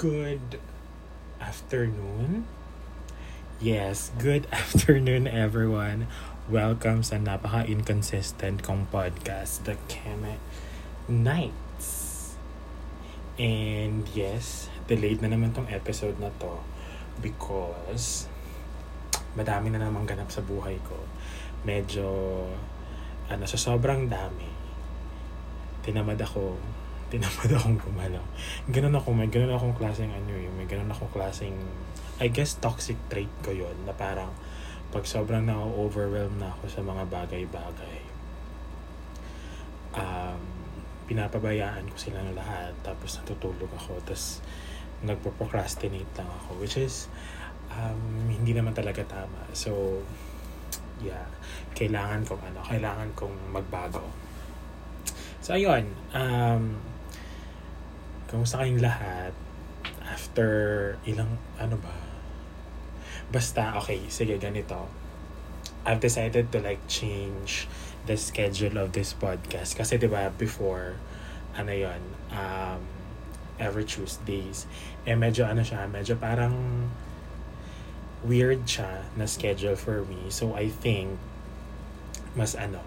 [0.00, 0.56] Good
[1.44, 2.48] afternoon.
[3.60, 6.08] Yes, good afternoon everyone.
[6.48, 10.40] Welcome sa napaka-inconsistent kong podcast, The Keme
[11.04, 12.32] Nights.
[13.36, 16.64] And yes, delayed na naman tong episode na to
[17.20, 18.24] because
[19.36, 20.96] madami na namang ganap sa buhay ko.
[21.68, 22.08] Medyo,
[23.28, 24.48] ano, sa sobrang dami,
[25.84, 26.56] tinamad ako
[27.10, 28.24] tinamad akong gumalaw.
[28.70, 31.58] Ganun ako, may ganun akong klaseng ano eh, may ganun akong klaseng,
[32.22, 34.30] I guess toxic trait ko yon na parang
[34.90, 37.98] pag sobrang na-overwhelm na ako sa mga bagay-bagay,
[39.94, 40.42] um,
[41.06, 44.42] pinapabayaan ko sila ng lahat, tapos natutulog ako, tapos
[45.06, 47.06] nagpo-procrastinate lang ako, which is,
[47.70, 49.46] um, hindi naman talaga tama.
[49.54, 50.02] So,
[51.00, 51.26] yeah,
[51.74, 54.04] kailangan kong ano, kailangan kong magbago.
[55.40, 56.89] So, ayun, um,
[58.30, 59.34] Kamusta kayong lahat?
[60.06, 60.48] After
[61.02, 61.90] ilang, ano ba?
[63.34, 64.86] Basta, okay, sige, ganito.
[65.82, 67.66] I've decided to like change
[68.06, 69.74] the schedule of this podcast.
[69.74, 70.94] Kasi di ba before,
[71.58, 71.98] ano yon
[72.30, 72.78] um,
[73.58, 74.70] every Tuesdays,
[75.02, 76.86] eh medyo ano siya, medyo parang
[78.22, 80.30] weird siya na schedule for me.
[80.30, 81.18] So I think,
[82.38, 82.78] mas ano,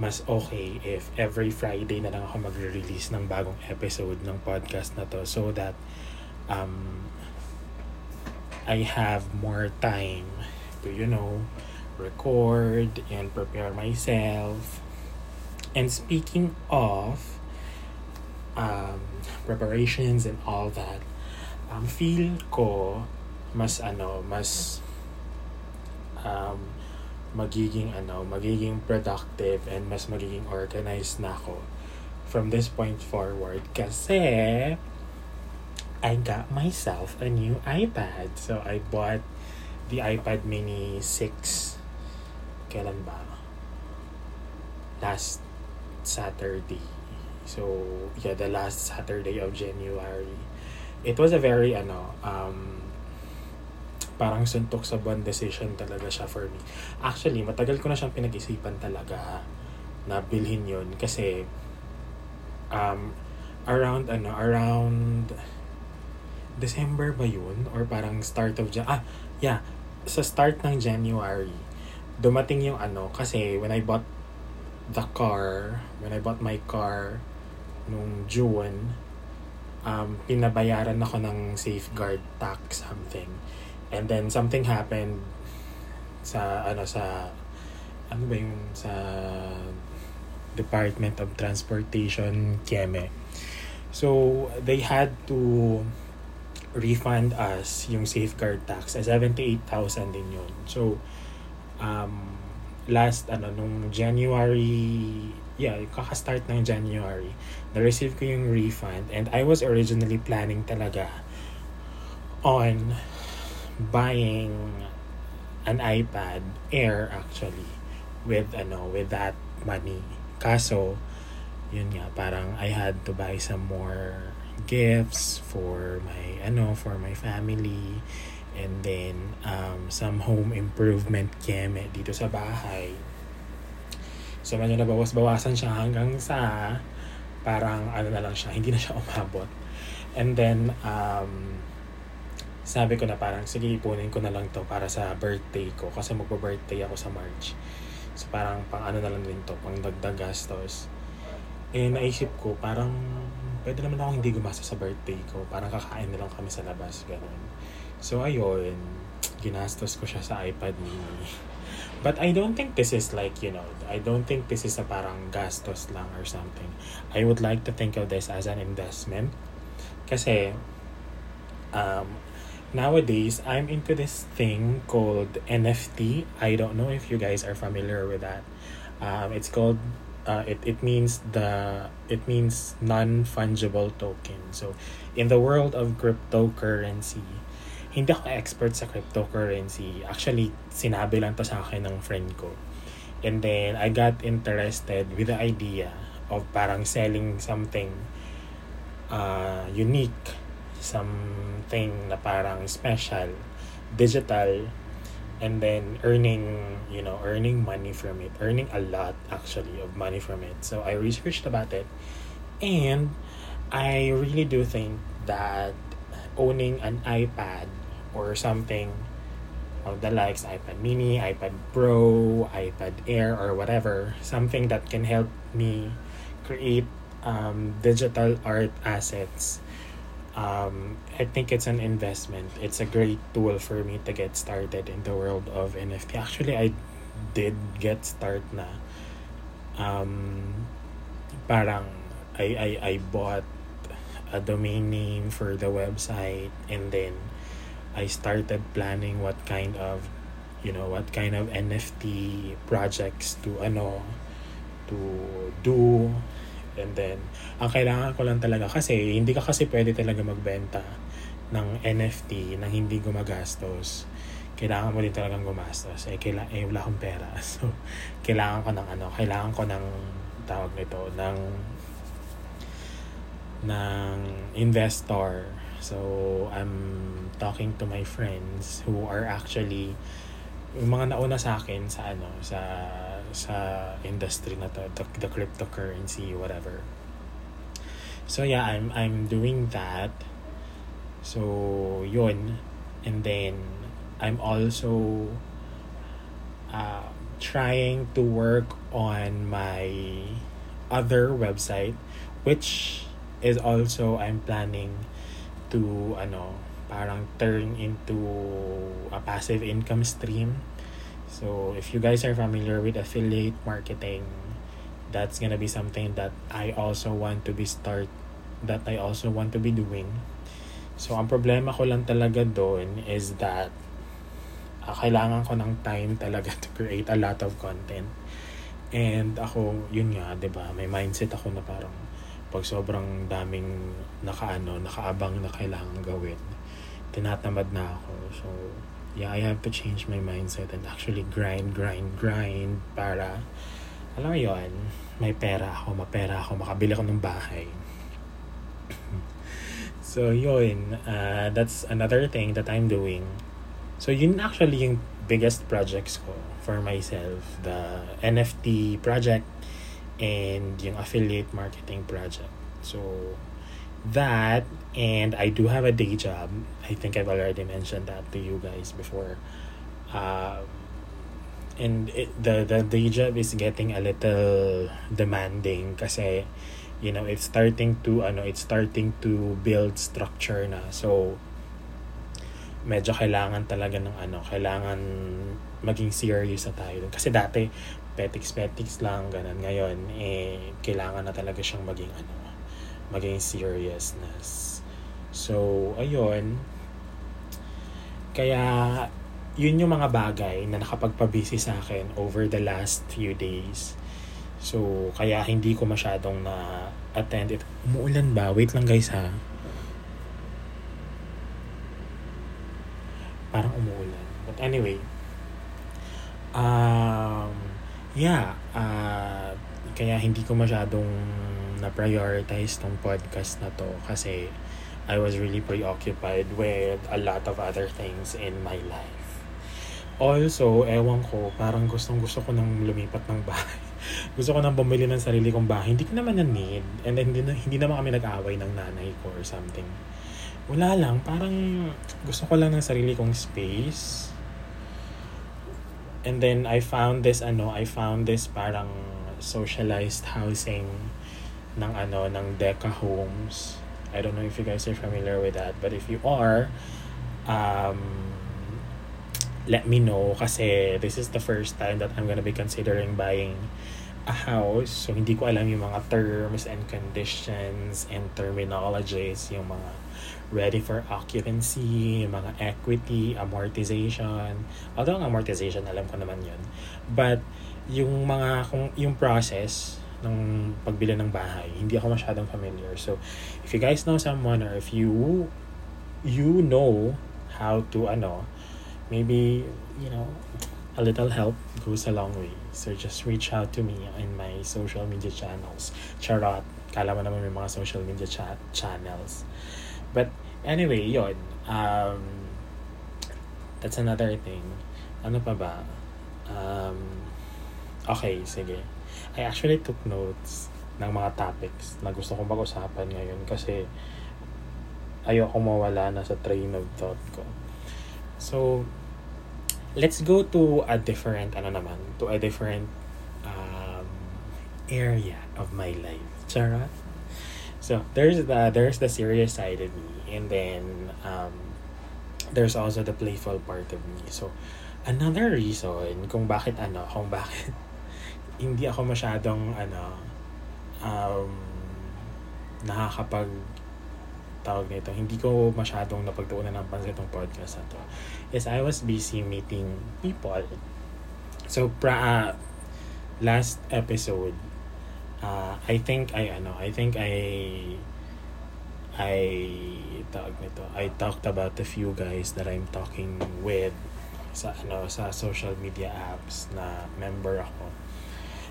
[0.00, 5.04] mas okay if every Friday na lang ako magre-release ng bagong episode ng podcast na
[5.04, 5.76] to so that
[6.48, 7.04] um,
[8.64, 10.24] I have more time
[10.80, 11.44] to, you know,
[12.00, 14.80] record and prepare myself.
[15.76, 17.36] And speaking of
[18.56, 19.04] um,
[19.44, 21.04] preparations and all that,
[21.68, 23.04] um, feel ko
[23.52, 24.80] mas ano, mas
[26.24, 26.79] um,
[27.36, 31.62] magiging ano, magiging productive and mas magiging organized na ako
[32.26, 34.74] from this point forward kasi
[36.00, 38.34] I got myself a new iPad.
[38.40, 39.20] So I bought
[39.90, 41.76] the iPad mini 6
[42.70, 43.18] kailan ba?
[45.02, 45.42] Last
[46.06, 46.80] Saturday.
[47.44, 47.66] So,
[48.22, 50.38] yeah, the last Saturday of January.
[51.02, 52.80] It was a very ano um
[54.20, 56.60] parang suntok sa buwan decision talaga siya for me.
[57.00, 59.40] Actually, matagal ko na siyang pinag-isipan talaga
[60.04, 61.48] na bilhin yun kasi
[62.68, 63.16] um,
[63.64, 65.32] around ano, around
[66.60, 67.64] December ba yun?
[67.72, 69.00] Or parang start of Jan ah,
[69.40, 69.64] yeah,
[70.04, 71.56] sa start ng January,
[72.20, 74.04] dumating yung ano, kasi when I bought
[74.92, 77.24] the car, when I bought my car
[77.88, 78.92] nung June,
[79.84, 83.28] um, pinabayaran ako ng safeguard tax something.
[83.90, 85.22] And then something happened
[86.22, 87.30] sa ano sa
[88.10, 88.92] ano ba yung sa
[90.54, 93.10] Department of Transportation Kieme.
[93.90, 95.82] So they had to
[96.74, 98.94] refund us yung safeguard tax.
[98.94, 100.52] 78,000 din yun.
[100.66, 101.02] So
[101.82, 102.38] um
[102.90, 105.30] last ano nung January
[105.60, 107.36] yeah, kaka-start ng January,
[107.76, 111.12] na-receive ko yung refund and I was originally planning talaga
[112.40, 112.96] on
[113.78, 114.86] buying
[115.66, 116.42] an iPad
[116.72, 117.70] Air actually
[118.24, 120.02] with ano with that money.
[120.40, 120.96] Kaso
[121.70, 124.34] yun nga parang I had to buy some more
[124.66, 128.02] gifts for my ano for my family
[128.58, 132.92] and then um, some home improvement keme dito sa bahay.
[134.42, 136.74] So medyo nabawas-bawasan siya hanggang sa
[137.46, 139.48] parang ano na lang siya, hindi na siya umabot.
[140.18, 141.62] And then um,
[142.70, 145.90] sabi ko na parang, sige, ipunin ko na lang to para sa birthday ko.
[145.90, 147.58] Kasi magpa-birthday ako sa March.
[148.14, 150.86] So parang pang ano na lang din to, pang dagdag gastos.
[151.74, 152.94] Eh, naisip ko, parang
[153.66, 155.42] pwede naman ako hindi gumasa sa birthday ko.
[155.50, 157.42] Parang kakain na lang kami sa labas, ganun.
[157.98, 158.78] So ayun,
[159.42, 161.26] ginastos ko siya sa iPad mini.
[162.06, 164.86] But I don't think this is like, you know, I don't think this is a
[164.86, 166.70] parang gastos lang or something.
[167.10, 169.34] I would like to think of this as an investment.
[170.06, 170.54] Kasi,
[171.74, 172.29] um,
[172.72, 176.24] nowadays I'm into this thing called NFT.
[176.40, 178.42] I don't know if you guys are familiar with that.
[179.00, 179.78] Um, it's called
[180.26, 184.40] uh, it, it means the it means non-fungible token.
[184.52, 184.74] So
[185.16, 187.24] in the world of cryptocurrency,
[187.90, 190.06] hindi ako expert sa cryptocurrency.
[190.06, 192.54] Actually, sinabi lang to sa akin ng friend ko.
[193.20, 195.92] And then I got interested with the idea
[196.30, 197.92] of parang selling something
[199.10, 200.39] uh, unique
[200.80, 203.30] something na parang special,
[203.96, 204.66] digital,
[205.40, 210.20] and then earning, you know, earning money from it, earning a lot actually of money
[210.20, 210.64] from it.
[210.64, 211.86] So I researched about it,
[212.60, 213.14] and
[213.72, 215.72] I really do think that
[216.36, 217.68] owning an iPad
[218.12, 218.92] or something
[219.84, 224.14] of the likes iPad mini, iPad Pro, iPad Air, or whatever.
[224.20, 225.92] Something that can help me
[226.44, 226.84] create
[227.22, 229.60] um, digital art assets.
[230.40, 232.48] Um, I think it's an investment.
[232.64, 236.16] It's a great tool for me to get started in the world of NFT.
[236.16, 236.72] Actually, I
[237.36, 238.64] did get start na.
[239.76, 240.64] Um,
[241.44, 241.84] parang
[242.40, 243.44] I, I, I bought
[244.32, 247.12] a domain name for the website and then
[247.94, 250.08] I started planning what kind of
[250.62, 254.00] you know what kind of NFT projects to ano
[254.88, 254.96] to
[255.62, 256.14] do
[256.80, 257.20] and then
[257.60, 260.82] ang kailangan ko lang talaga kasi hindi ka kasi pwede talaga magbenta
[261.52, 264.08] ng NFT nang hindi gumagastos.
[264.56, 266.08] Kailangan mo din talagang gumastos.
[266.12, 267.28] Eh, kaila, eh wala akong pera.
[267.42, 267.68] So
[268.24, 269.84] kailangan ko ng ano kailangan ko ng
[270.48, 271.38] tawag nito ng
[273.68, 274.16] ng
[274.56, 275.48] investor.
[275.80, 275.96] So
[276.52, 276.72] I'm
[277.40, 279.96] talking to my friends who are actually
[280.76, 282.60] yung mga nauna sa akin sa ano sa
[283.32, 286.82] sa industry na to the, the cryptocurrency whatever.
[288.26, 290.10] So yeah I'm I'm doing that.
[291.22, 292.58] So yun.
[293.00, 293.56] And then
[294.20, 295.28] I'm also
[296.68, 297.08] uh,
[297.40, 299.88] trying to work on my
[300.92, 301.96] other website
[302.44, 303.04] which
[303.42, 304.96] is also I'm planning
[305.70, 306.56] to ano
[306.90, 308.18] parang turn into
[309.14, 310.58] a passive income stream.
[311.30, 314.26] So if you guys are familiar with affiliate marketing,
[315.14, 318.10] that's gonna be something that I also want to be start
[318.66, 320.10] that I also want to be doing.
[320.98, 323.70] So ang problema ko lang talaga doon is that
[324.84, 328.10] uh, kailangan ko ng time talaga to create a lot of content.
[328.90, 330.74] And ako, yun nga, 'di ba?
[330.74, 331.94] May mindset ako na parang
[332.50, 333.94] pag sobrang daming
[334.26, 336.38] nakaano, nakaabang na kailangan gawin,
[337.14, 338.12] tinatamad na ako.
[338.34, 338.46] So,
[339.16, 343.42] yeah, I have to change my mindset and actually grind, grind, grind para,
[344.18, 347.66] alam mo yun, may pera ako, mapera ako, makabili ako ng bahay.
[350.02, 353.26] so, yun, uh, that's another thing that I'm doing.
[353.98, 357.44] So, yun actually yung biggest projects ko for myself.
[357.62, 359.44] The NFT project,
[360.20, 362.52] and yung affiliate marketing project.
[362.82, 363.36] So
[364.12, 364.64] that
[364.94, 366.50] and I do have a day job.
[366.90, 369.38] I think I've already mentioned that to you guys before.
[370.10, 370.66] Um,
[371.78, 376.44] and it, the the day job is getting a little demanding kasi
[377.00, 381.38] you know it's starting to ano it's starting to build structure na so
[382.84, 385.00] medyo kailangan talaga ng ano kailangan
[385.80, 387.70] maging serious na tayo kasi dati
[388.20, 389.56] petiks-petiks lang, ganun.
[389.64, 392.34] Ngayon, eh, kailangan na talaga siyang maging, ano,
[393.14, 394.80] maging seriousness.
[395.30, 396.58] So, ayun.
[398.40, 399.04] Kaya,
[399.60, 404.00] yun yung mga bagay na nakapagpabisi sa akin over the last few days.
[404.64, 407.62] So, kaya hindi ko masyadong na-attend it.
[407.84, 408.48] Umuulan ba?
[408.56, 409.28] Wait lang guys ha.
[413.52, 414.24] Parang umuulan.
[414.48, 414.96] But anyway,
[416.56, 417.52] um,
[418.16, 419.52] yeah, uh,
[419.92, 421.12] kaya hindi ko masyadong
[421.84, 424.48] na-prioritize tong podcast na to kasi
[425.08, 429.44] I was really preoccupied with a lot of other things in my life.
[430.20, 433.80] Also, ewan ko, parang gustong gusto ko nang lumipat ng bahay.
[434.36, 435.96] gusto ko nang bumili ng sarili kong bahay.
[435.96, 436.84] Hindi ko naman na need.
[437.08, 439.88] And then, hindi, hindi naman kami nag-away ng nanay ko or something.
[440.68, 441.24] Wala lang.
[441.24, 441.88] Parang
[442.28, 444.30] gusto ko lang ng sarili kong space
[446.24, 448.92] and then I found this ano, I found this parang
[449.40, 450.84] socialized housing
[451.80, 453.79] ng ano ng Deca Homes.
[454.14, 456.68] I don't know if you guys are familiar with that, but if you are,
[457.46, 457.98] um,
[459.68, 463.54] let me know kasi this is the first time that I'm gonna be considering buying
[464.26, 464.90] a house.
[464.90, 469.90] So, hindi ko alam yung mga terms and conditions and terminologies, yung mga
[470.50, 474.66] ready for occupancy, mga equity, amortization.
[474.98, 476.60] Although ang amortization, alam ko naman yun.
[477.06, 477.40] But,
[477.88, 482.92] yung mga, kung, yung process ng pagbili ng bahay, hindi ako masyadong familiar.
[482.96, 483.16] So,
[483.64, 485.48] if you guys know someone or if you,
[486.24, 487.16] you know
[487.56, 488.44] how to, ano,
[489.08, 489.64] maybe,
[489.98, 490.28] you know,
[490.96, 492.52] a little help goes a long way.
[492.72, 495.92] So, just reach out to me in my social media channels.
[496.20, 496.62] Charot.
[496.90, 499.46] Kala mo naman may mga social media chat channels.
[500.10, 500.28] But
[500.66, 501.38] anyway, yon
[501.70, 502.50] um,
[503.78, 504.62] that's another thing.
[505.22, 505.74] Ano pa ba?
[506.50, 506.98] Um,
[508.10, 508.82] okay, sige.
[509.36, 510.68] I actually took notes
[511.00, 513.88] ng mga topics na gusto kong pag-usapan ngayon kasi
[515.24, 517.44] ayoko mawala na sa train of thought ko.
[518.40, 518.84] So,
[519.96, 522.88] let's go to a different, ano naman, to a different
[523.44, 524.06] um,
[524.88, 526.30] area of my life.
[526.48, 526.88] Charot.
[527.80, 530.36] So, there's the, there's the serious side of me.
[530.36, 531.52] And then, um,
[532.52, 534.28] there's also the playful part of me.
[534.28, 534.52] So,
[535.06, 537.72] another reason kung bakit ano, kung bakit
[538.60, 540.20] hindi ako masyadong ano
[541.00, 541.50] um,
[542.84, 543.48] nakakapag
[544.60, 548.00] tawag nito, hindi ko masyadong napagtuunan ng pansin itong podcast na to
[548.52, 550.60] is I was busy meeting people.
[551.64, 552.48] So, pra, uh,
[553.40, 554.52] last episode,
[555.40, 557.32] uh, I think I, ano, I think I,
[559.16, 559.36] I,
[560.28, 563.96] tawag nito, I talked about a few guys that I'm talking with
[564.52, 567.99] sa, ano, sa social media apps na member ako.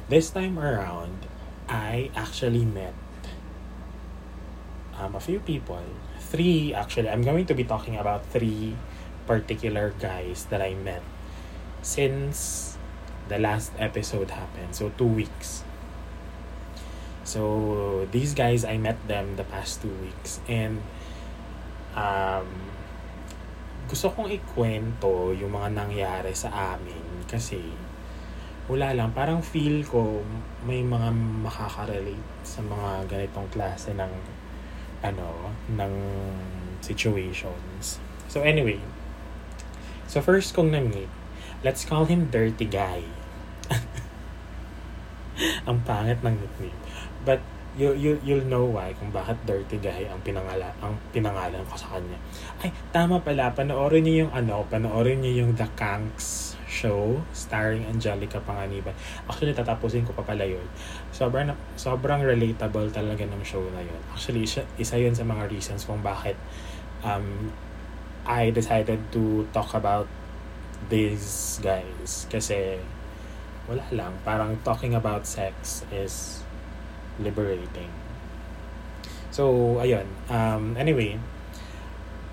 [0.09, 1.29] This time around,
[1.69, 2.97] I actually met
[4.97, 5.85] um, a few people.
[6.17, 7.13] Three, actually.
[7.13, 8.73] I'm going to be talking about three
[9.29, 11.05] particular guys that I met
[11.85, 12.73] since
[13.29, 14.73] the last episode happened.
[14.73, 15.61] So, two weeks.
[17.23, 20.41] So, these guys, I met them the past two weeks.
[20.49, 20.81] And,
[21.93, 22.49] um,
[23.85, 27.61] gusto kong ikwento yung mga nangyari sa amin kasi
[28.69, 30.21] wala lang, parang feel ko
[30.61, 31.09] may mga
[31.41, 34.13] makaka-relate sa mga ganitong klase ng
[35.01, 35.93] ano, ng
[36.77, 37.97] situations.
[38.29, 38.77] So anyway,
[40.05, 41.09] so first kong na-meet,
[41.65, 43.01] let's call him Dirty Guy.
[45.67, 46.79] Ang pangit ng nickname.
[47.25, 47.41] But
[47.73, 51.95] you, you, you'll know why kung bakit Dirty Guy ang pinangala ang pinangalan ko sa
[51.95, 52.19] kanya.
[52.59, 53.55] Ay, tama pala.
[53.55, 58.93] Panoorin niyo yung ano, panoorin niyo yung The Kanks show starring Angelica Panganiban.
[59.25, 60.63] Actually, tatapusin ko pa pala yun.
[61.09, 63.97] Sobrang, sobrang relatable talaga ng show na yun.
[64.13, 66.37] Actually, isa, yun sa mga reasons kung bakit
[67.01, 67.49] um,
[68.29, 70.05] I decided to talk about
[70.93, 72.29] these guys.
[72.29, 72.77] Kasi,
[73.65, 74.13] wala lang.
[74.21, 76.45] Parang talking about sex is
[77.17, 77.89] liberating.
[79.33, 80.05] So, ayun.
[80.29, 81.17] Um, anyway,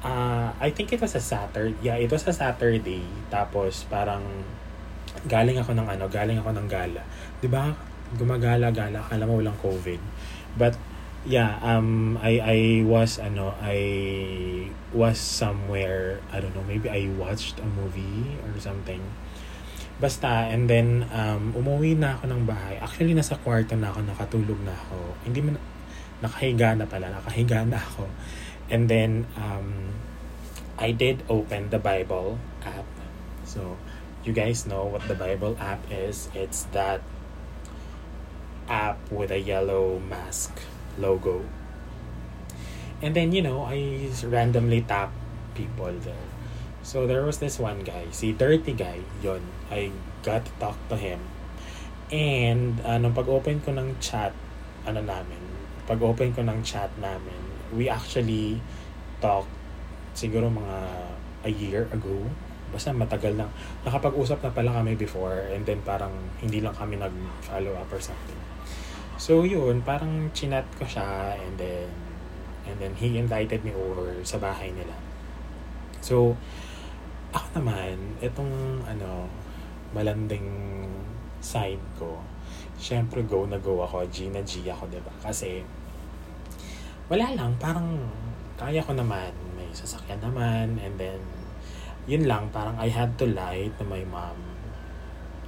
[0.06, 1.74] uh, I think it was a Saturday.
[1.82, 3.02] Yeah, it was a Saturday.
[3.28, 4.22] Tapos, parang
[5.26, 7.02] galing ako ng ano, galing ako ng gala.
[7.42, 7.74] 'Di ba?
[8.14, 9.98] Gumagala-gala, akala mo walang COVID.
[10.54, 10.78] But
[11.26, 13.78] yeah, um I I was ano, I
[14.94, 19.02] was somewhere, I don't know, maybe I watched a movie or something.
[19.96, 22.76] Basta, and then, um, umuwi na ako ng bahay.
[22.76, 25.16] Actually, nasa kwarto na ako, nakatulog na ako.
[25.24, 25.56] Hindi man,
[26.20, 28.04] nakahiga na pala, nakahiga na ako.
[28.68, 29.94] And then, um,
[30.76, 32.84] I did open the Bible app.
[33.44, 33.78] So,
[34.24, 36.28] you guys know what the Bible app is.
[36.34, 37.00] It's that
[38.68, 40.52] app with a yellow mask
[40.98, 41.46] logo.
[43.00, 45.12] And then, you know, I randomly tap
[45.54, 46.28] people there.
[46.82, 49.90] So, there was this one guy, si Dirty Guy, yon I
[50.22, 51.20] got to talk to him.
[52.12, 54.34] And, uh, nung pag-open ko ng chat,
[54.86, 55.42] ano namin,
[55.86, 58.60] pag-open ko ng chat namin, we actually
[59.18, 59.50] talked
[60.12, 60.78] siguro mga
[61.46, 62.26] a year ago.
[62.70, 63.46] Basta matagal na.
[63.86, 68.38] Nakapag-usap na pala kami before and then parang hindi lang kami nag-follow up or something.
[69.16, 71.88] So yun, parang chinat ko siya and then
[72.66, 74.92] and then he invited me over sa bahay nila.
[76.02, 76.34] So,
[77.30, 79.30] ako naman, itong ano,
[79.94, 80.50] malanding
[81.38, 82.18] side ko,
[82.76, 85.14] syempre go na go ako, G na G ako, diba?
[85.22, 85.62] Kasi,
[87.06, 87.98] wala lang, parang
[88.56, 91.20] kaya ko naman, may sasakyan naman, and then,
[92.08, 94.56] yun lang, parang I had to lie to my mom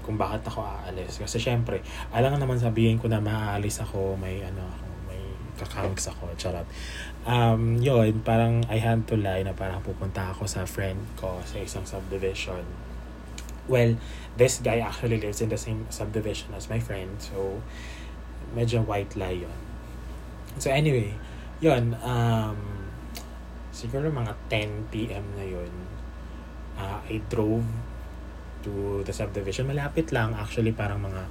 [0.08, 1.20] kung bakit ako aalis.
[1.20, 1.84] Kasi syempre,
[2.16, 4.64] alam naman sabihin ko na maaalis ako, may ano
[5.04, 5.20] may
[5.60, 6.64] kakangs ako, charot.
[7.28, 11.60] Um, yun, parang I had to lie na parang pupunta ako sa friend ko sa
[11.60, 12.64] isang subdivision.
[13.68, 14.00] Well,
[14.40, 17.60] this guy actually lives in the same subdivision as my friend, so
[18.56, 19.58] medyo white lie yun.
[20.56, 21.12] So anyway,
[21.58, 22.58] yun, um,
[23.74, 25.26] siguro mga 10 p.m.
[25.34, 25.72] na yun,
[26.78, 27.66] uh, I drove
[28.62, 29.66] to the subdivision.
[29.66, 31.26] Malapit lang, actually parang mga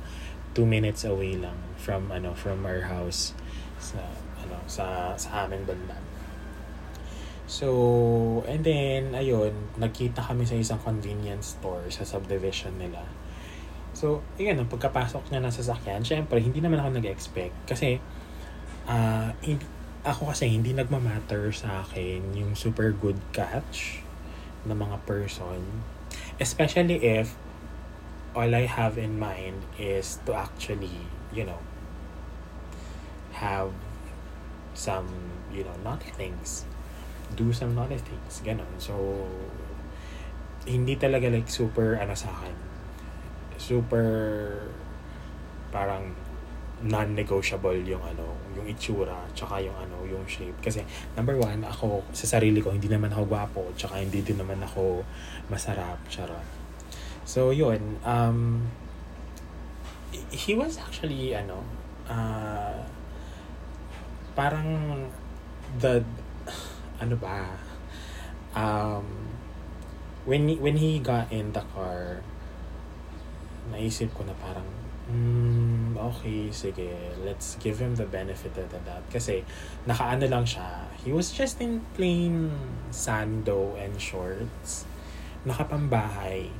[0.55, 3.37] 2 minutes away lang from ano from our house
[3.77, 4.01] sa
[4.41, 5.95] ano sa sa aming banda.
[7.47, 13.07] So, and then ayun, nagkita kami sa isang convenience store sa subdivision nila.
[13.95, 17.55] So, ayun, ang pagkapasok niya ng sasakyan, syempre, hindi naman ako nag-expect.
[17.65, 17.97] Kasi,
[18.85, 19.31] uh,
[20.05, 24.01] ako kasi hindi nagmamatter sa akin yung super good catch
[24.65, 25.85] ng mga person.
[26.37, 27.33] Especially if
[28.37, 31.61] all I have in mind is to actually, you know,
[33.37, 33.73] have
[34.77, 35.09] some,
[35.49, 36.65] you know, naughty things.
[37.35, 38.39] do some naughty things.
[38.45, 38.69] Ganon.
[38.79, 39.27] So,
[40.63, 42.55] hindi talaga like super, ano sa akin,
[43.59, 44.07] super,
[45.73, 46.15] parang,
[46.85, 50.53] non-negotiable yung ano, yung itsura, tsaka yung ano, yung shape.
[50.61, 50.85] Kasi,
[51.17, 55.01] number one, ako, sa sarili ko, hindi naman ako gwapo, tsaka hindi din naman ako
[55.49, 56.45] masarap, charot.
[57.25, 58.69] So, yun, um,
[60.29, 61.65] he was actually, ano,
[62.05, 62.77] uh,
[64.37, 64.69] parang,
[65.81, 66.05] the,
[67.01, 67.57] ano ba,
[68.53, 69.05] um,
[70.29, 72.21] when he, when he got in the car,
[73.73, 76.91] naisip ko na parang, Mm, okay, sige.
[77.23, 79.07] Let's give him the benefit of the doubt.
[79.07, 79.39] Kasi,
[79.87, 80.83] nakaano lang siya.
[80.99, 82.51] He was just in plain
[82.91, 84.83] sando and shorts.
[85.47, 86.51] Nakapambahay.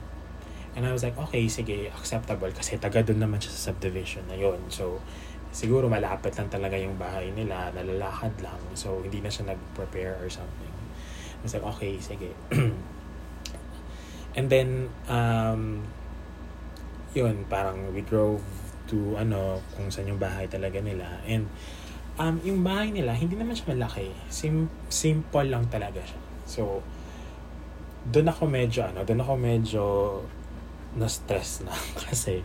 [0.80, 2.48] And I was like, okay, sige, acceptable.
[2.56, 5.04] Kasi taga doon naman siya sa subdivision na yon So,
[5.52, 7.76] siguro malapit lang talaga yung bahay nila.
[7.76, 8.62] Nalalakad lang.
[8.80, 10.72] So, hindi na siya nag-prepare or something.
[11.36, 12.32] I was like, okay, sige.
[14.40, 15.84] and then, um,
[17.24, 18.44] yun, parang we drove
[18.88, 21.20] to ano, kung saan yung bahay talaga nila.
[21.26, 21.50] And
[22.18, 24.12] um, yung bahay nila, hindi naman siya malaki.
[24.30, 26.22] Sim simple lang talaga siya.
[26.48, 26.82] So,
[28.08, 29.84] doon ako medyo, ano, doon ako medyo
[30.96, 31.76] na-stress na.
[32.08, 32.42] Kasi,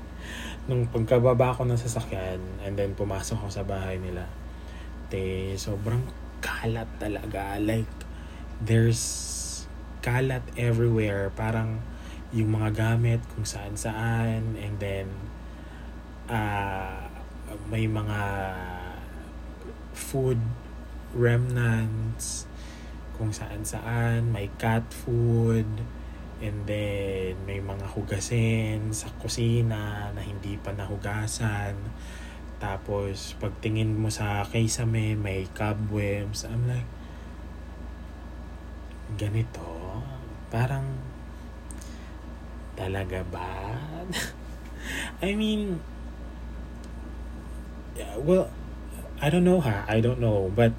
[0.67, 4.27] nung pagkababa ko ng sasakyan, and then pumasok ako sa bahay nila,
[5.09, 6.03] te, sobrang
[6.43, 7.57] kalat talaga.
[7.63, 7.89] Like,
[8.59, 9.03] there's
[10.03, 11.31] kalat everywhere.
[11.39, 11.79] Parang,
[12.33, 15.09] yung mga gamit kung saan saan and then
[16.33, 17.05] uh,
[17.69, 18.21] may mga
[19.93, 20.41] food
[21.13, 22.49] remnants
[23.21, 25.69] kung saan saan may cat food
[26.43, 31.79] and then may mga hugasin sa kusina na hindi pa nahugasan.
[32.59, 36.43] Tapos pagtingin mo sa kisame may cobwebs.
[36.49, 36.89] I'm like
[39.15, 40.01] ganito?
[40.51, 41.12] Parang
[42.75, 43.79] Talaga ba?
[45.23, 45.81] I mean,
[48.19, 48.51] well,
[49.21, 49.85] I don't know ha.
[49.87, 50.51] I don't know.
[50.51, 50.73] But,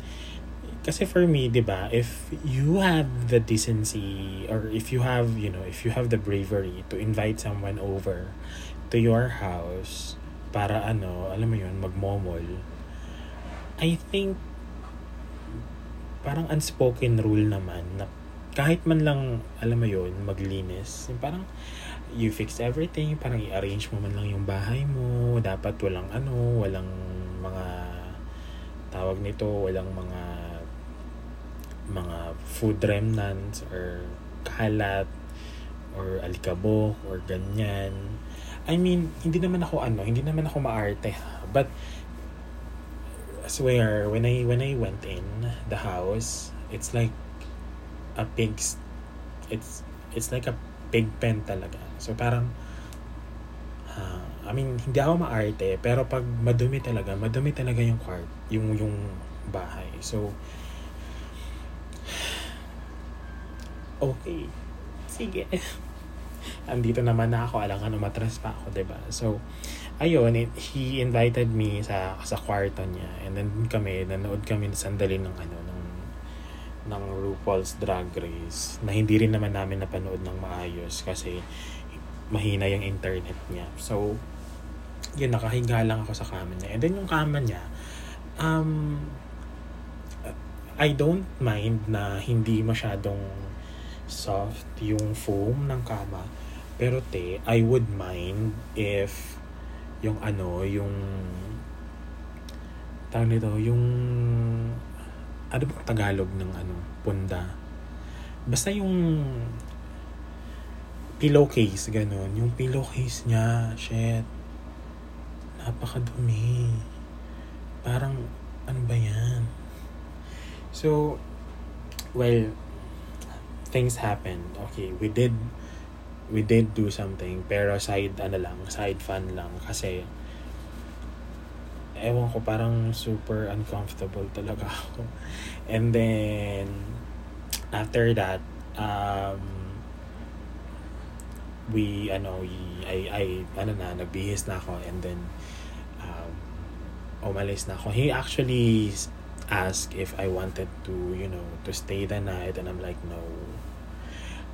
[0.83, 5.47] kasi for me, di ba, if you have the decency or if you have, you
[5.47, 8.35] know, if you have the bravery to invite someone over
[8.91, 10.19] to your house
[10.51, 12.43] para ano, alam mo yun, magmomol,
[13.79, 14.35] I think
[16.23, 18.07] parang unspoken rule naman na
[18.53, 21.45] kahit man lang, alam mo yun, maglinis, parang
[22.13, 26.87] you fix everything, parang i-arrange mo man lang yung bahay mo, dapat walang ano, walang
[27.41, 27.65] mga
[28.93, 30.21] tawag nito, walang mga
[31.83, 34.05] mga food remnants or
[34.45, 35.09] kalat
[35.97, 37.91] or alikabok or ganyan.
[38.69, 41.17] I mean, hindi naman ako ano, hindi naman ako maarte.
[41.51, 41.67] But
[43.43, 47.11] I swear, when I when I went in the house, it's like
[48.17, 48.77] a pig's
[49.49, 49.81] it's
[50.13, 50.55] it's like a
[50.93, 51.81] pig pen talaga.
[51.97, 52.53] So parang
[53.89, 58.77] uh, I mean, hindi ako maarte, pero pag madumi talaga, madumi talaga yung quart, yung
[58.77, 58.93] yung
[59.49, 59.89] bahay.
[60.01, 60.29] So
[63.97, 64.45] okay.
[65.09, 65.45] Sige.
[66.71, 68.99] Andito naman na ako, alangan umatras pa ako, 'di ba?
[69.09, 69.39] So
[69.97, 75.21] ayun, it, he invited me sa sa kwarto niya and then kami nanood kami sandali
[75.21, 75.72] ng ano
[76.83, 81.39] ng RuPaul's Drag Race na hindi rin naman namin napanood ng maayos kasi
[82.27, 83.67] mahina yung internet niya.
[83.79, 84.19] So,
[85.15, 86.69] yun, nakahiga lang ako sa kama niya.
[86.75, 87.61] And then yung kama niya,
[88.41, 88.99] um,
[90.73, 93.21] I don't mind na hindi masyadong
[94.09, 96.25] soft yung foam ng kama.
[96.81, 99.37] Pero te, I would mind if
[100.01, 100.91] yung ano, yung
[103.13, 103.83] tawag nito, yung
[105.53, 106.73] ano ba Tagalog ng ano,
[107.05, 107.45] punda?
[108.49, 109.21] Basta yung
[111.21, 112.33] pillowcase, ganun.
[112.33, 114.25] Yung pillowcase niya, shit,
[115.61, 116.73] napakadumi.
[117.85, 118.17] Parang,
[118.65, 119.45] ano ba yan?
[120.73, 121.21] So,
[122.17, 122.49] well,
[123.69, 124.57] things happened.
[124.69, 125.37] Okay, we did,
[126.33, 129.53] we did do something, pero side, ano lang, side fun lang.
[129.61, 130.03] Kasi,
[132.03, 135.07] ewan ko, parang super uncomfortable talaga ako.
[135.71, 136.67] And then,
[137.71, 138.43] after that,
[138.75, 139.39] um,
[141.71, 142.51] we, ano, we,
[142.83, 143.23] I, I,
[143.55, 145.19] ano na, nagbihis na ako and then,
[146.03, 146.31] um,
[147.23, 147.95] umalis na ako.
[147.95, 148.91] He actually
[149.47, 153.23] asked if I wanted to, you know, to stay the night and I'm like, no.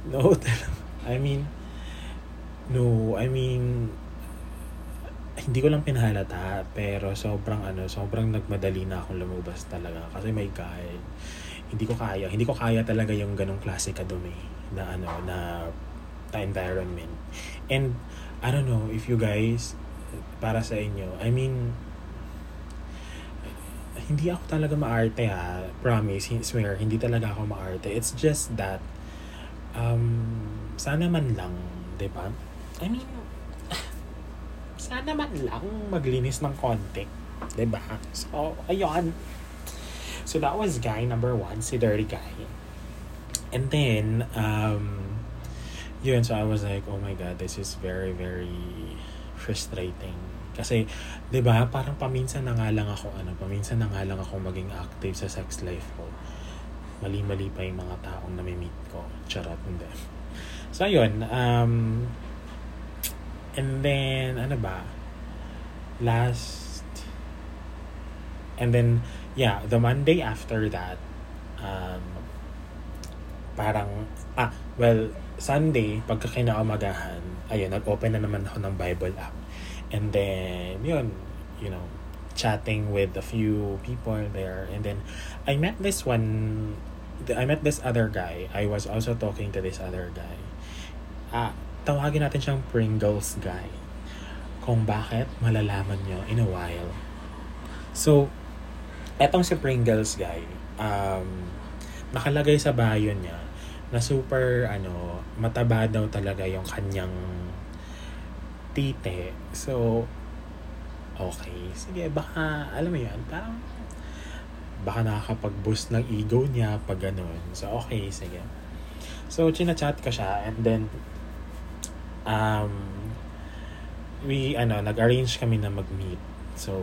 [0.05, 0.37] No,
[1.05, 1.49] I mean,
[2.69, 3.91] no, I mean,
[5.39, 10.51] hindi ko lang pinahalata pero sobrang ano sobrang nagmadali na akong lumabas talaga kasi may
[10.51, 10.99] guide
[11.69, 12.25] hindi ko kaya.
[12.25, 14.33] Hindi ko kaya talaga yung ganong klase kadumi
[14.73, 15.37] na ano, na,
[16.33, 17.13] na environment.
[17.69, 17.93] And,
[18.41, 19.77] I don't know if you guys,
[20.41, 21.77] para sa inyo, I mean,
[24.09, 25.61] hindi ako talaga maarte ha.
[25.85, 27.93] Promise, swear, hindi talaga ako maarte.
[27.93, 28.81] It's just that,
[29.77, 30.25] um,
[30.81, 31.53] sana man lang,
[32.01, 32.33] di ba?
[32.81, 33.05] I mean,
[34.89, 35.61] sana man lang
[35.93, 37.05] maglinis ng konti.
[37.53, 37.77] Di ba?
[38.09, 39.13] So, ayun.
[40.25, 42.33] So, that was guy number one, si Dirty Guy.
[43.53, 45.21] And then, um,
[46.01, 48.49] yun, so I was like, oh my God, this is very, very
[49.37, 50.17] frustrating.
[50.57, 50.89] Kasi,
[51.29, 54.73] di ba, parang paminsan na nga lang ako, ano, paminsan na nga lang ako maging
[54.73, 56.05] active sa sex life ko.
[57.05, 59.05] Mali-mali pa yung mga taong nami-meet ko.
[59.29, 59.87] Charot, hindi.
[60.73, 62.05] So, ayun, um,
[63.57, 64.83] and then, ano ba,
[66.01, 66.83] last,
[68.57, 69.01] and then,
[69.35, 70.97] yeah, the Monday after that,
[71.59, 72.01] um,
[73.55, 74.07] parang,
[74.37, 79.35] ah, well, Sunday, pagka kinaumagahan, ayun, nag-open na naman ako ng Bible app.
[79.89, 81.11] And then, yun,
[81.59, 81.83] you know,
[82.35, 84.67] chatting with a few people there.
[84.71, 85.03] And then,
[85.47, 86.75] I met this one,
[87.27, 88.47] I met this other guy.
[88.53, 90.39] I was also talking to this other guy.
[91.31, 91.51] Ah,
[91.89, 93.65] tawagin natin siyang Pringles guy.
[94.61, 96.93] Kung bakit, malalaman nyo in a while.
[97.97, 98.29] So,
[99.17, 100.45] etong si Pringles guy,
[100.77, 101.49] um,
[102.13, 103.41] nakalagay sa bio niya
[103.89, 107.09] na super, ano, mataba daw talaga yung kanyang
[108.77, 109.33] tite.
[109.57, 110.05] So,
[111.17, 111.73] okay.
[111.73, 113.57] Sige, baka, alam mo yan, parang,
[114.85, 117.41] baka nakakapag-boost ng ego niya pag ganun.
[117.57, 118.45] So, okay, sige.
[119.25, 120.85] So, chinachat ko siya and then,
[122.29, 122.73] um,
[124.21, 126.21] we, ano, nag-arrange kami na mag-meet.
[126.53, 126.77] So,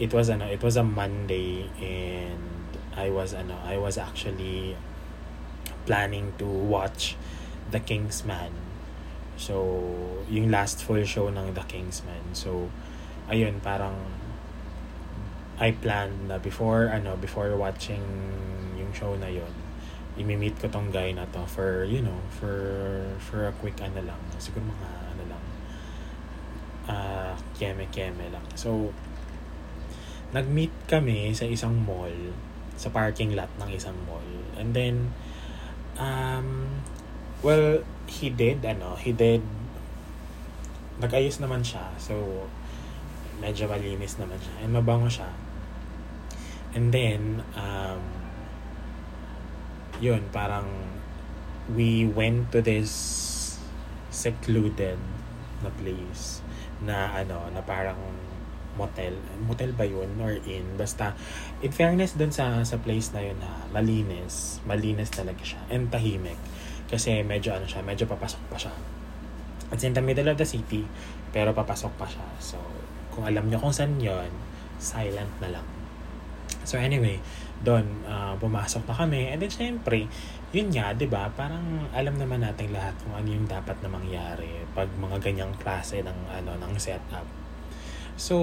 [0.00, 2.40] it was ano it was a Monday and
[2.96, 4.74] I was ano I was actually
[5.84, 7.20] planning to watch
[7.70, 8.56] The Kingsman
[9.36, 9.60] so
[10.32, 12.72] yung last full show ng The Kingsman so
[13.28, 13.94] ayun parang
[15.60, 18.00] I planned na before ano before watching
[18.80, 19.52] yung show na yon
[20.20, 22.56] imi-meet ko tong guy na to for you know for
[23.16, 25.44] for a quick ano lang siguro mga ano lang
[26.92, 28.92] uh, keme keme lang so
[30.30, 32.14] nag-meet kami sa isang mall,
[32.78, 34.26] sa parking lot ng isang mall.
[34.54, 35.10] And then,
[35.98, 36.80] um,
[37.42, 39.42] well, he did, ano, he did,
[41.02, 41.90] nag-ayos naman siya.
[41.98, 42.46] So,
[43.42, 44.54] medyo malinis naman siya.
[44.62, 45.30] And mabango siya.
[46.78, 48.19] And then, um,
[50.00, 50.66] yun, parang,
[51.70, 52.90] we went to this
[54.10, 54.98] secluded
[55.62, 56.42] na place
[56.82, 58.00] na ano, na parang
[58.74, 59.14] motel.
[59.44, 60.64] Motel ba yun or in?
[60.74, 61.14] Basta,
[61.60, 64.58] in fairness dun sa, sa place na yun ha, malinis.
[64.64, 65.60] Malinis talaga siya.
[65.68, 66.40] And tahimik.
[66.88, 68.74] Kasi medyo ano siya, medyo papasok pa siya.
[69.70, 70.82] It's in the middle of the city,
[71.30, 72.26] pero papasok pa siya.
[72.42, 72.58] So,
[73.14, 74.32] kung alam nyo kung saan yon
[74.80, 75.66] silent na lang.
[76.64, 77.20] So anyway,
[77.60, 79.28] doon, uh, pumasok na kami.
[79.32, 80.08] And then, syempre,
[80.50, 84.64] yun nga, di ba parang alam naman natin lahat kung ano yung dapat na mangyari
[84.72, 87.28] pag mga ganyang klase ng, ano, ng setup.
[88.16, 88.36] So,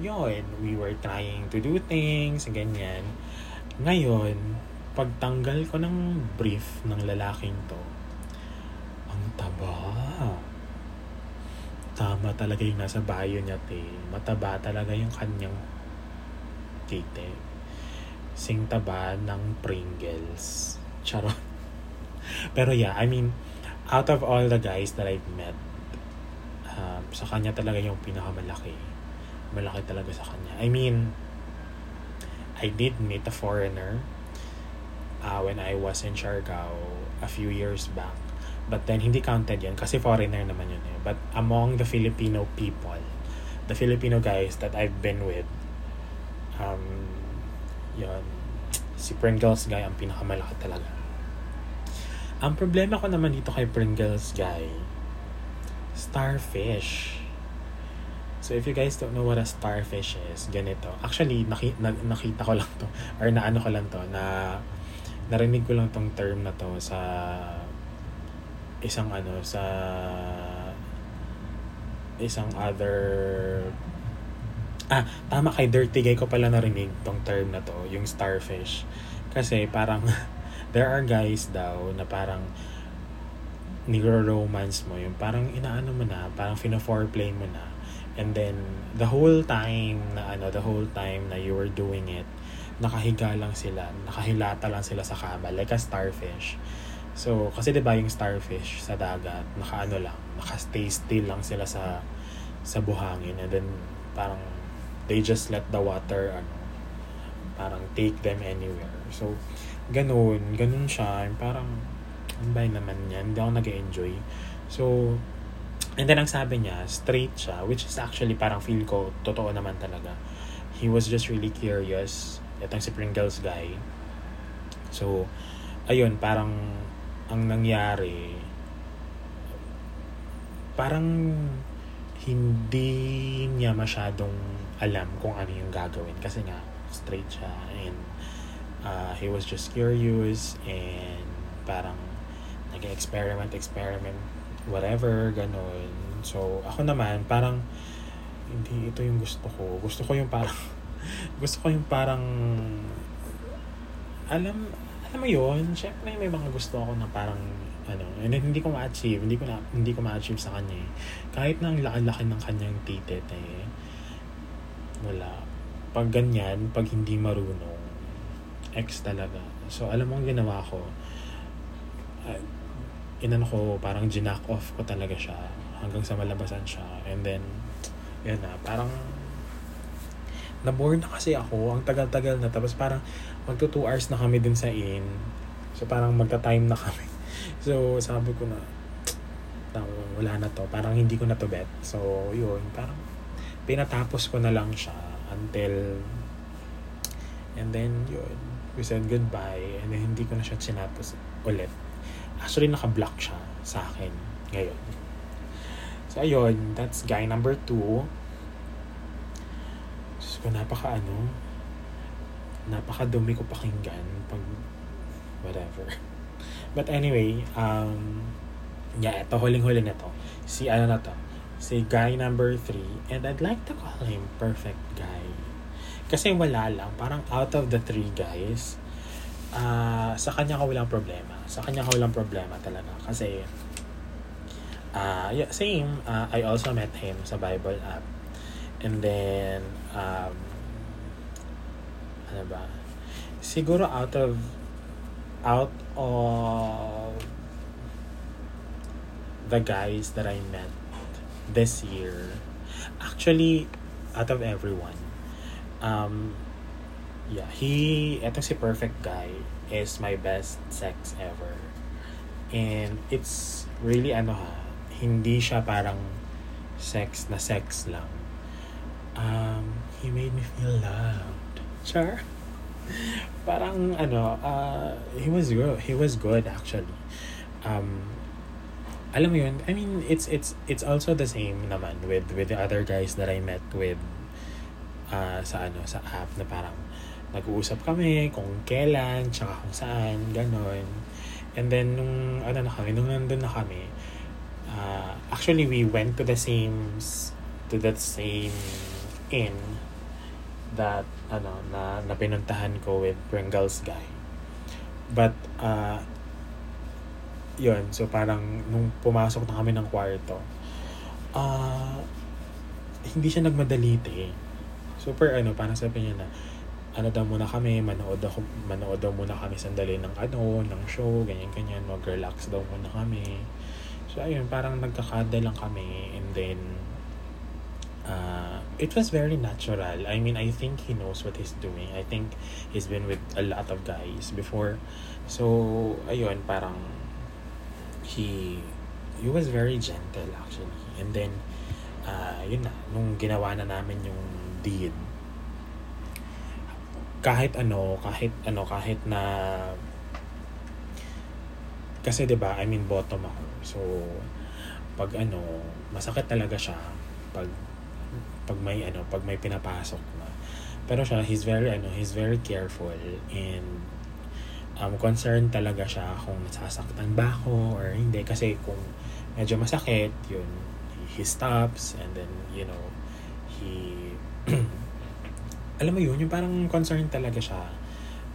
[0.00, 3.04] yun, we were trying to do things, ganyan.
[3.80, 4.36] Ngayon,
[4.92, 7.80] pagtanggal ko ng brief ng lalaking to,
[9.08, 9.76] ang taba.
[11.92, 13.84] Tama talaga yung nasa bio niya, te.
[14.08, 15.56] Mataba talaga yung kanyang
[16.88, 17.51] tite.
[18.42, 20.74] Sing taba ng Pringles.
[21.06, 21.38] Charot.
[22.58, 23.30] Pero yeah, I mean,
[23.86, 25.54] out of all the guys that I've met,
[26.74, 28.74] um, sa kanya talaga yung pinakamalaki.
[29.54, 30.58] Malaki talaga sa kanya.
[30.58, 31.14] I mean,
[32.58, 34.02] I did meet a foreigner
[35.22, 36.74] uh, when I was in Siargao
[37.22, 38.18] a few years back.
[38.70, 40.98] But then, hindi counted yun kasi foreigner naman yun eh.
[41.02, 43.02] But among the Filipino people,
[43.66, 45.46] the Filipino guys that I've been with,
[46.62, 47.01] um,
[47.98, 48.22] yun,
[48.96, 50.88] si Pringles guy ang pinakamalaki talaga.
[52.42, 54.66] Ang problema ko naman dito kay Pringles guy,
[55.94, 57.22] starfish.
[58.42, 60.90] So if you guys don't know what a starfish is, ganito.
[60.98, 62.86] Actually, naki, na, nakita ko lang to
[63.22, 64.58] or naano ko lang to na
[65.30, 66.98] narinig ko lang tong term na to sa
[68.82, 69.62] isang ano sa
[72.18, 73.62] isang other
[74.92, 78.84] ah tama kay Dirty Guy ko pala narinig tong term na to yung starfish
[79.32, 80.04] kasi parang
[80.76, 82.44] there are guys daw na parang
[83.86, 87.66] nigro-romance mo, yung parang inaano mo na, parang fina-foreplay mo na.
[88.14, 88.54] And then,
[88.94, 92.28] the whole time na ano, the whole time na you were doing it,
[92.78, 96.60] nakahiga lang sila, nakahilata lang sila sa kama, like a starfish.
[97.12, 102.00] So, kasi 'di ba yung starfish sa dagat, nakaano lang, naka-stay still lang sila sa
[102.62, 103.66] sa buhangin and then
[104.14, 104.38] parang
[105.06, 106.62] they just let the water ano
[107.62, 108.90] parang take them anywhere.
[109.12, 109.36] So,
[109.92, 111.30] ganun, ganun siya.
[111.36, 111.68] Parang,
[112.50, 113.30] ba naman yan?
[113.30, 114.12] Hindi ako nag-enjoy.
[114.66, 115.14] So,
[115.94, 119.78] and then ang sabi niya, straight siya, which is actually parang feel ko, totoo naman
[119.78, 120.16] talaga.
[120.80, 122.42] He was just really curious.
[122.58, 123.76] Itong si Pringles guy.
[124.90, 125.30] So,
[125.86, 126.56] ayun, parang
[127.30, 128.34] ang nangyari,
[130.74, 131.36] parang
[132.22, 132.90] hindi
[133.50, 134.51] niya masyadong
[134.82, 136.18] alam kung ano yung gagawin.
[136.18, 136.58] Kasi nga,
[136.92, 137.96] straight siya and
[138.84, 141.24] uh, he was just curious and
[141.64, 141.96] parang
[142.74, 144.18] nag-experiment, experiment,
[144.66, 145.88] whatever, ganun.
[146.26, 147.62] So, ako naman, parang
[148.50, 149.78] hindi ito yung gusto ko.
[149.80, 150.54] Gusto ko yung parang
[151.42, 152.22] gusto ko yung parang
[154.30, 154.70] alam
[155.12, 157.38] alam mo yun, syempre may mga gusto ako na parang
[157.84, 160.88] ano, and hindi ko ma-achieve, hindi ko na hindi ko ma-achieve sa kanya eh.
[161.34, 163.66] Kahit na ang laki-laki ng kanyang titit eh,
[165.02, 165.52] wala
[165.92, 167.80] pag ganyan, pag hindi marunong,
[168.72, 169.38] ex talaga.
[169.68, 170.80] So, alam mo ang ginawa ko,
[172.24, 172.40] uh,
[173.20, 175.36] inano ko, parang ginack off ko talaga siya
[175.84, 176.84] hanggang sa malabasan siya.
[177.04, 177.44] And then,
[178.24, 178.88] yan na, parang
[180.64, 181.76] na-bored na kasi ako.
[181.76, 182.48] Ang tagal-tagal na.
[182.48, 183.04] Tapos parang
[183.44, 185.04] magto 2 hours na kami dun sa in.
[185.76, 187.06] So, parang magta-time na kami.
[187.62, 188.58] So, sabi ko na,
[190.18, 190.62] wala na to.
[190.70, 191.66] Parang hindi ko na to bet.
[191.82, 192.58] So, yun.
[192.74, 192.94] Parang
[193.62, 194.94] pinatapos ko na lang siya
[195.30, 196.02] until
[197.54, 198.38] and then yun
[198.74, 201.70] we said goodbye and then hindi ko na siya sinapos ulit.
[202.40, 204.10] Actually naka-block siya sa akin
[204.50, 204.80] ngayon.
[206.10, 208.02] So ayun that's guy number two.
[210.18, 211.30] So napaka ano
[212.66, 214.42] napaka dumi ko pakinggan pag
[215.46, 215.86] whatever.
[216.72, 218.24] But anyway um
[218.98, 220.08] yeah ito huling huli na to.
[220.48, 221.21] Si ano na to
[221.62, 225.30] si guy number 3 and I'd like to call him perfect guy.
[226.10, 228.74] Kasi wala lang parang out of the three guys
[229.54, 231.38] uh, sa kanya ka walang problema.
[231.46, 232.90] Sa kanya ka walang problema talaga.
[233.06, 233.46] Kasi
[234.90, 238.02] uh, yeah, same uh, I also met him sa Bible app.
[238.82, 239.62] And then
[239.94, 240.34] um,
[242.34, 242.66] ano ba?
[243.38, 244.34] Siguro out of
[245.46, 247.14] out of
[249.46, 250.81] the guys that I met
[251.54, 252.30] this year,
[253.00, 253.68] actually,
[254.14, 254.96] out of everyone,
[255.80, 256.34] um,
[257.30, 259.30] yeah, he, etong si Perfect Guy,
[259.72, 261.56] is my best sex ever.
[262.52, 264.52] And it's really, ano ha,
[265.00, 265.96] hindi siya parang
[266.76, 268.08] sex na sex lang.
[269.16, 271.64] Um, he made me feel loved.
[271.84, 272.20] Char?
[273.48, 275.80] parang, ano, uh, he was good.
[275.88, 276.92] He was good, actually.
[277.64, 278.11] Um,
[279.12, 282.56] alam mo yun, I mean, it's it's it's also the same naman with with the
[282.56, 284.00] other guys that I met with
[285.12, 286.74] uh, sa ano sa app na parang
[287.32, 290.84] nag-uusap kami kung kailan, tsaka kung saan, ganon.
[291.56, 293.88] And then, nung, ano na kami, nung nandun na kami,
[294.68, 297.00] uh, actually, we went to the same,
[297.72, 298.52] to that same
[299.32, 299.56] inn
[300.76, 304.04] that, ano, na, na pinuntahan ko with Pringles guy.
[305.12, 306.04] But, uh,
[307.60, 308.40] yun, so parang
[308.72, 310.40] nung pumasok na kami ng kwarto,
[311.32, 311.98] ah, uh,
[313.12, 314.30] hindi siya nagmadalite.
[314.96, 316.28] Super ano, parang sabi niya na,
[316.92, 321.24] ano daw muna kami, manood, ako, manood daw muna kami sandali ng ano, ng show,
[321.24, 323.40] ganyan-ganyan, mag-relax daw muna kami.
[324.12, 326.60] So, ayun, parang nagkakada lang kami, and then,
[328.04, 330.04] uh, it was very natural.
[330.04, 331.88] I mean, I think he knows what he's doing.
[331.96, 332.36] I think
[332.68, 334.76] he's been with a lot of guys before.
[335.24, 336.76] So, ayun, parang,
[338.02, 338.58] he
[339.22, 340.82] he was very gentle actually.
[340.98, 341.30] And then,
[342.02, 344.22] uh, yun na, nung ginawa na namin yung
[344.62, 344.94] deed,
[347.22, 349.22] kahit ano, kahit ano, kahit na
[352.02, 353.44] kasi 'di ba, I mean bottom ako.
[353.62, 353.78] So
[354.98, 355.62] pag ano,
[355.94, 356.76] masakit talaga siya
[357.32, 357.48] pag
[358.44, 360.26] pag may ano, pag may pinapasok na.
[360.90, 362.90] Pero siya, he's very ano, he's very careful
[363.30, 363.66] and
[364.82, 368.26] um, concerned talaga siya kung nasasaktan ba ako or hindi.
[368.26, 368.78] Kasi kung
[369.38, 370.48] medyo masakit, yun,
[371.14, 372.84] he stops and then, you know,
[373.46, 374.10] he,
[375.80, 377.62] alam mo yun, yung parang concerned talaga siya.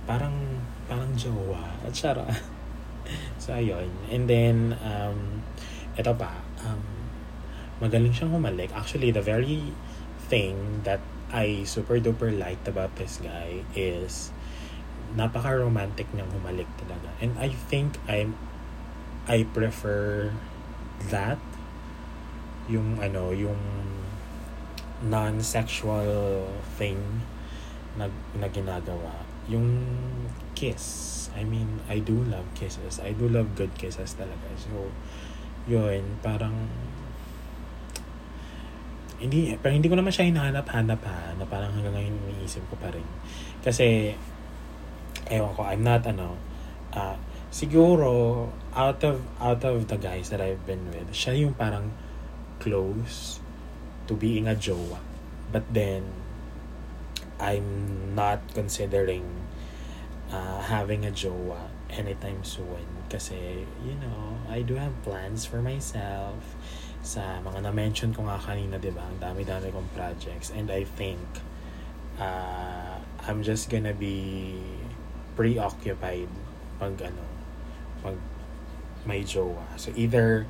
[0.08, 0.34] Parang,
[0.88, 1.68] parang jowa.
[1.84, 2.24] At syara.
[3.44, 3.92] so, ayun.
[4.08, 5.44] And then, um,
[6.00, 6.32] ito pa,
[6.64, 6.80] um,
[7.84, 8.72] magaling siyang humalik.
[8.72, 9.76] Actually, the very
[10.32, 14.32] thing that I super duper liked about this guy is
[15.16, 17.14] napaka-romantic niyang humalik talaga.
[17.24, 18.36] And I think I'm
[19.28, 20.32] I prefer
[21.12, 21.40] that
[22.68, 23.60] yung ano, yung
[25.04, 26.48] non-sexual
[26.80, 27.00] thing
[27.96, 29.24] na, na ginagawa.
[29.48, 29.86] Yung
[30.58, 31.28] kiss.
[31.38, 33.00] I mean, I do love kisses.
[33.00, 34.48] I do love good kisses talaga.
[34.58, 34.90] So,
[35.70, 36.56] yun, parang
[39.18, 42.94] hindi, pero hindi ko naman siya hinahanap-hanap ha, na parang hanggang ngayon iniisip ko pa
[42.94, 43.06] rin.
[43.66, 44.14] Kasi,
[45.32, 46.38] ewan ko, I'm not, ano,
[46.94, 47.16] uh,
[47.52, 51.92] siguro, out of, out of the guys that I've been with, siya yung parang
[52.60, 53.40] close
[54.08, 55.00] to being a jowa.
[55.52, 56.04] But then,
[57.40, 59.24] I'm not considering
[60.32, 62.84] uh, having a jowa anytime soon.
[63.10, 66.44] Kasi, you know, I do have plans for myself
[67.06, 69.06] sa mga na-mention ko nga kanina, di ba?
[69.08, 70.52] Ang dami-dami kong projects.
[70.52, 71.24] And I think
[72.20, 74.60] uh, I'm just gonna be
[75.38, 76.30] preoccupied
[76.82, 77.24] pag ano,
[78.02, 78.18] pag
[79.06, 79.64] may jowa.
[79.78, 80.50] So either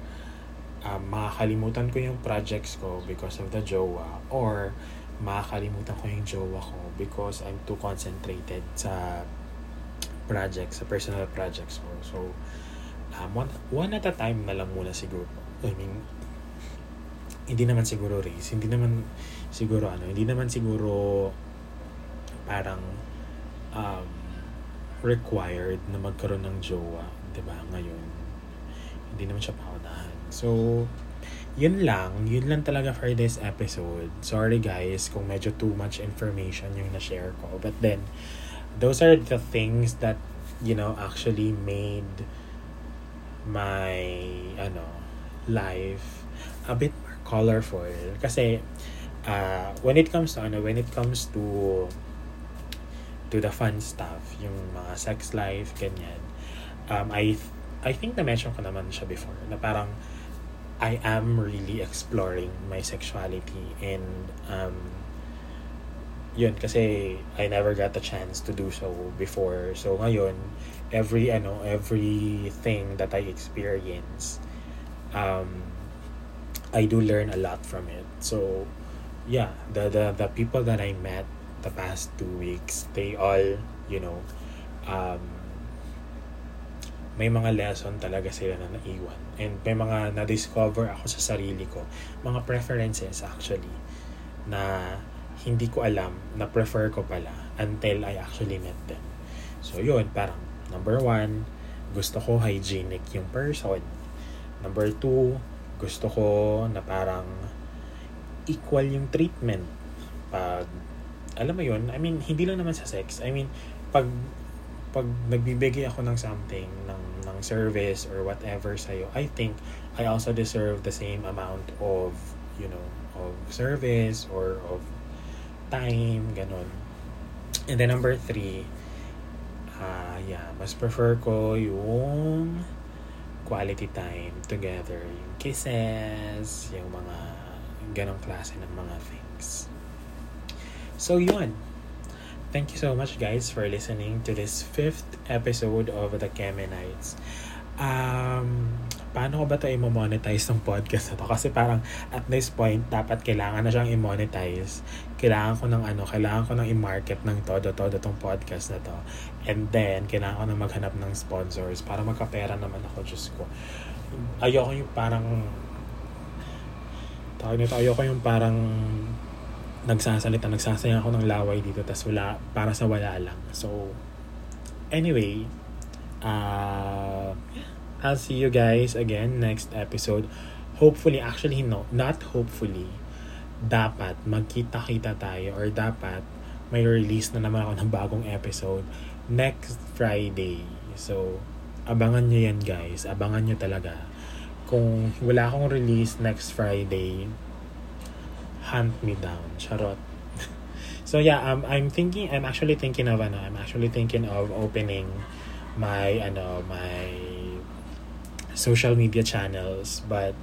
[0.88, 4.72] um, makakalimutan ko yung projects ko because of the jowa or
[5.20, 9.26] makakalimutan ko yung jowa ko because I'm too concentrated sa
[10.30, 11.90] projects, sa personal projects ko.
[12.04, 12.18] So,
[13.18, 15.26] um, one, one at a time na lang muna siguro.
[15.64, 16.04] I mean,
[17.48, 19.08] hindi naman siguro race, hindi naman
[19.50, 21.32] siguro ano, hindi naman siguro
[22.44, 22.84] parang
[23.72, 24.08] um,
[25.06, 27.58] required na magkaroon ng jowa, 'di ba?
[27.74, 28.06] Ngayon.
[29.14, 30.14] Hindi naman siya paunahan.
[30.30, 30.48] So,
[31.58, 32.30] yun lang.
[32.30, 34.14] Yun lang talaga for this episode.
[34.22, 37.58] Sorry guys kung medyo too much information yung na-share ko.
[37.58, 38.06] But then,
[38.78, 40.22] those are the things that,
[40.62, 42.28] you know, actually made
[43.50, 44.06] my,
[44.62, 44.86] ano,
[45.50, 46.22] life
[46.70, 46.94] a bit
[47.26, 47.90] colorful.
[48.22, 48.62] Kasi,
[49.26, 51.90] uh, when it comes to, ano, when it comes to,
[53.30, 56.22] to the fun stuff, yung mga sex life, ganyan,
[56.90, 57.38] um, I,
[57.84, 59.92] I think na-mention ko naman siya before, na parang,
[60.78, 64.78] I am really exploring my sexuality and, um,
[66.38, 69.74] yun, kasi I never got a chance to do so before.
[69.74, 70.38] So, ngayon,
[70.94, 74.38] every, ano, everything that I experience,
[75.18, 75.66] um,
[76.70, 78.06] I do learn a lot from it.
[78.22, 78.68] So,
[79.26, 81.26] yeah, the, the, the people that I met
[81.62, 83.58] the past two weeks, they all,
[83.90, 84.22] you know,
[84.86, 85.22] um,
[87.18, 89.18] may mga lesson talaga sila na naiwan.
[89.42, 91.82] And may mga na-discover ako sa sarili ko.
[92.22, 93.74] Mga preferences actually
[94.46, 94.96] na
[95.44, 99.02] hindi ko alam na prefer ko pala until I actually met them.
[99.66, 100.38] So yun, parang
[100.70, 101.50] number one,
[101.98, 103.82] gusto ko hygienic yung person.
[104.62, 105.42] Number two,
[105.82, 106.28] gusto ko
[106.70, 107.26] na parang
[108.46, 109.66] equal yung treatment
[110.30, 110.70] pag
[111.38, 113.48] alam mo yun I mean hindi lang naman sa sex I mean
[113.94, 114.10] pag
[114.92, 119.56] pag nagbibigay ako ng something ng ng service or whatever sa iyo I think
[119.96, 122.18] I also deserve the same amount of
[122.58, 122.86] you know
[123.18, 124.82] of service or of
[125.70, 126.68] time ganon
[127.70, 128.66] and then number three
[129.78, 132.66] uh, yeah mas prefer ko yung
[133.48, 137.18] quality time together, yung kisses, yung mga
[137.96, 139.67] ganong klase ng mga things.
[140.98, 141.54] So, yun.
[142.50, 147.14] Thank you so much, guys, for listening to this fifth episode of The Kemenites.
[147.78, 148.74] Um,
[149.14, 151.30] paano ko ba ito i-monetize ng podcast na to?
[151.30, 154.82] Kasi parang at this point, dapat kailangan na siyang i-monetize.
[155.22, 158.98] Kailangan ko ng ano, kailangan ko ng i-market ng todo-todo tong podcast na to.
[159.46, 163.46] And then, kailangan ko na maghanap ng sponsors para magkapera naman ako, Diyos ko.
[164.42, 165.46] Ayoko yung parang
[167.38, 168.58] tawag nito, ayoko yung parang
[169.88, 173.40] nagsasalita, nagsasayang ako ng laway dito tas wala, para sa wala lang.
[173.56, 173.96] So,
[174.92, 175.48] anyway,
[176.20, 177.32] uh,
[178.04, 180.28] I'll see you guys again next episode.
[180.78, 182.92] Hopefully, actually no, not hopefully.
[183.58, 186.22] Dapat magkita-kita tayo or dapat
[186.70, 188.84] may release na naman ako ng bagong episode
[189.32, 190.62] next Friday.
[190.94, 191.40] So,
[191.88, 193.08] abangan nyo yan guys.
[193.08, 193.98] Abangan nyo talaga.
[194.68, 197.32] Kung wala akong release next Friday,
[198.72, 199.44] hunt me down.
[199.58, 199.98] Charot.
[201.06, 205.12] so yeah, um, I'm thinking, I'm actually thinking of, ano, I'm actually thinking of opening
[205.78, 207.14] my, ano, my
[208.58, 210.34] social media channels but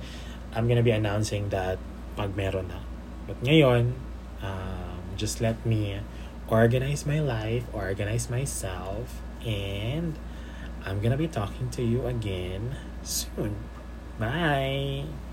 [0.55, 1.83] I'm gonna be announcing that
[2.15, 2.79] pag meron na.
[3.27, 3.99] But ngayon,
[4.39, 5.99] um, just let me
[6.47, 10.15] organize my life, organize myself, and
[10.87, 13.59] I'm gonna be talking to you again soon.
[14.15, 15.24] Bye!